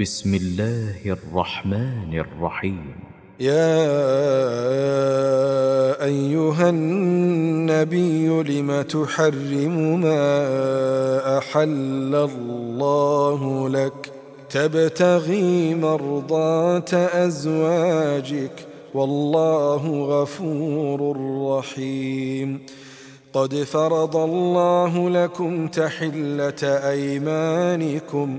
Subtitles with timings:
[0.00, 2.94] بسم الله الرحمن الرحيم.
[3.40, 3.84] يا
[6.04, 14.12] أيها النبي لم تحرم ما أحل الله لك؟
[14.50, 18.66] تبتغي مرضات أزواجك.
[18.94, 21.16] والله غفور
[21.58, 22.60] رحيم.
[23.32, 28.38] قد فرض الله لكم تحلة أيمانكم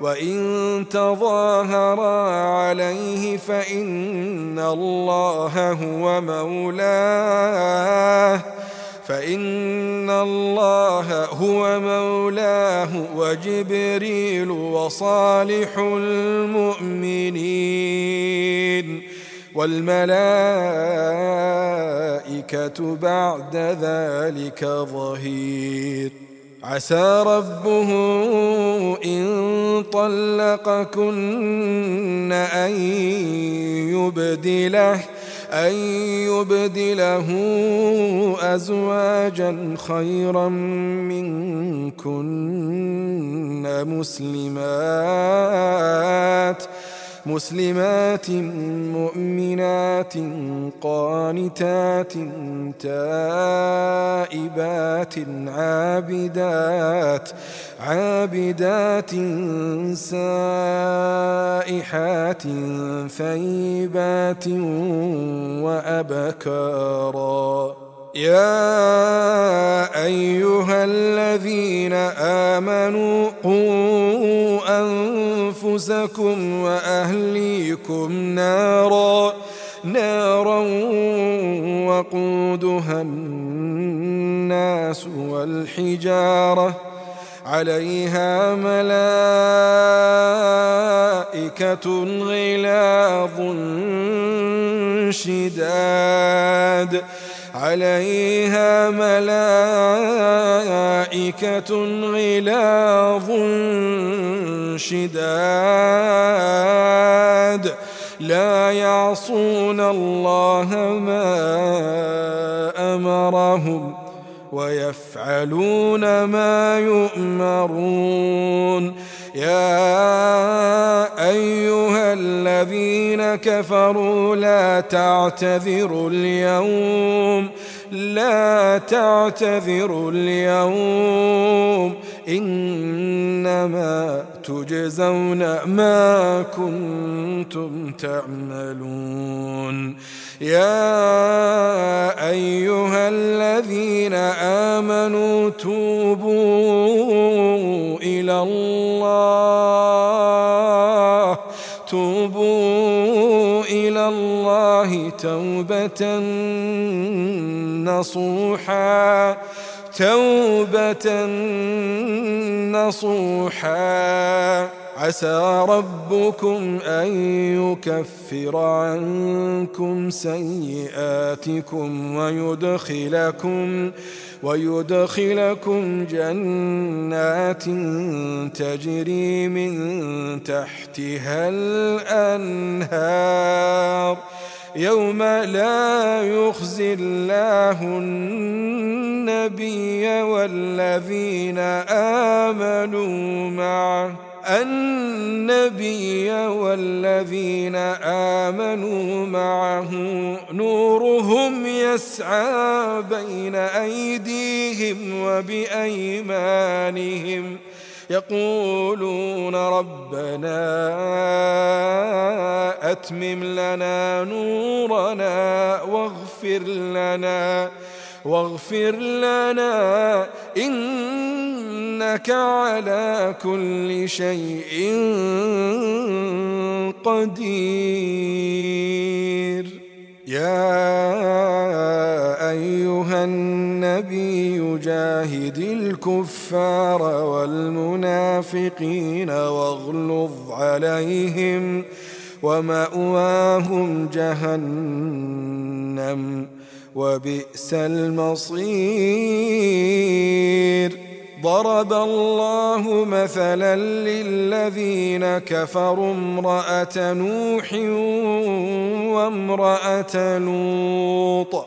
[0.00, 7.78] وإن تظاهرا عليه فإن الله هو مولاه.
[9.06, 16.68] فإن الله هو مولاه وجبريل وصالح المؤمنين.
[19.54, 20.08] والملائكة
[22.96, 26.12] بعد ذلك ظهير.
[26.64, 28.67] عسى ربه إن
[29.98, 31.12] طلقكن
[32.32, 32.70] أن
[33.90, 35.00] يبدله
[35.50, 35.72] أن
[36.30, 37.28] يبدله
[38.40, 40.48] أزواجا خيرا
[41.08, 42.28] منكن
[43.88, 44.68] مسلمات.
[47.26, 48.30] مسلمات
[48.94, 50.14] مؤمنات
[50.80, 52.12] قانتات
[52.80, 55.14] تائبات
[55.48, 57.28] عابدات
[57.80, 59.10] عابدات
[59.94, 61.22] سائحات
[63.18, 64.48] ثيبات
[65.64, 67.76] وأبكارا.
[68.14, 74.57] يا أيها الذين آمنوا قوا
[75.78, 79.34] أنفسكم وأهليكم نارا
[79.84, 80.58] نارا
[81.86, 86.74] وقودها الناس والحجارة.
[87.46, 88.84] عليها ملائكة
[92.24, 93.36] غلاظ
[95.10, 97.02] شداد.
[97.54, 99.34] عليها ملائكة
[102.04, 103.30] غلاظ
[104.78, 105.18] شداد
[108.20, 110.68] لا يعصون الله
[111.02, 111.28] ما
[112.94, 113.94] أمرهم
[114.52, 117.98] ويفعلون ما يؤمرون.
[119.34, 127.48] يا أيها الذين كفروا لا تعتذروا اليوم
[127.92, 131.94] لا تعتذروا اليوم.
[132.28, 139.96] إنما تجزون ما كنتم تعملون.
[140.40, 144.14] يا أيها الذين
[144.74, 146.28] آمنوا توبوا
[148.02, 149.78] إلى الله.
[151.90, 156.18] توبوا إلى الله توبة
[157.84, 159.36] نصوحا.
[159.98, 161.26] توبة
[162.70, 163.78] نصوحا.
[164.96, 167.06] عسى ربكم أن
[167.58, 173.90] يكفر عنكم سيئاتكم ويدخلكم
[174.42, 177.64] ويدخلكم جنات
[178.54, 183.18] تجري من تحتها الأنهار.
[184.76, 189.42] يوم لا يخزي الله النبي
[190.22, 191.58] والذين
[192.48, 194.12] آمنوا معه.
[194.48, 199.90] النبي والذين آمنوا معه
[200.52, 206.38] نورهم يسعى بين أيديهم وبأيمانهم.
[208.10, 210.68] يقولون ربنا
[212.98, 217.70] أتمم لنا نورنا واغفر لنا
[218.24, 224.94] واغفر لنا إنك على كل شيء
[227.04, 228.38] قدير.
[230.26, 230.90] يا
[232.50, 238.50] أيها النبي جاهد الكفار والمنافقين
[239.30, 241.84] واغلظ عليهم
[242.42, 245.38] ومأواهم جهنم
[246.94, 249.08] وبئس المصير.
[251.42, 257.72] ضرب الله مثلا للذين كفروا امرأة نوح
[259.14, 261.66] وامرأة لوط.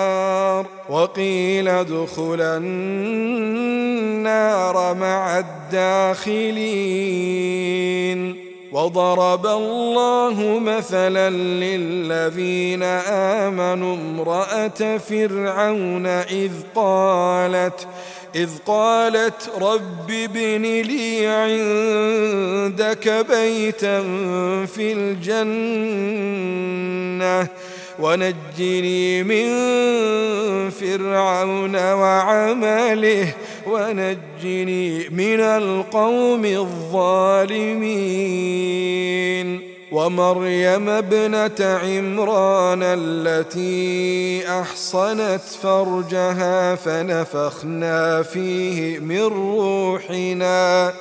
[0.91, 2.57] وقيل ادخلا
[4.17, 6.51] النار مع الداخلين.
[8.71, 12.83] وضرب الله مثلا للذين
[13.43, 17.87] آمنوا امرأة فرعون إذ قالت
[18.35, 24.01] إذ قالت رب ابن لي عندك بيتا
[24.65, 26.41] في الجنة.
[27.99, 29.49] ونجني من
[30.69, 33.33] فرعون وعمله
[33.67, 38.11] ونجني من القوم الظالمين.
[39.91, 50.93] ومريم ابنة عمران التي أحصنت فرجها فنفخنا فيه من روحنا.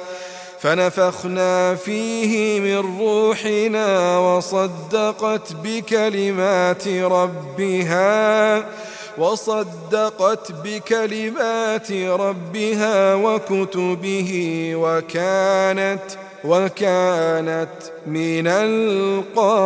[0.61, 8.65] فنفخنا فيه من روحنا وصدقت بكلمات ربها
[9.19, 14.31] وصدقت بكلمات ربها وكتبه
[14.75, 16.03] وكانت
[16.45, 17.69] وكانت
[18.07, 19.61] من القانتين.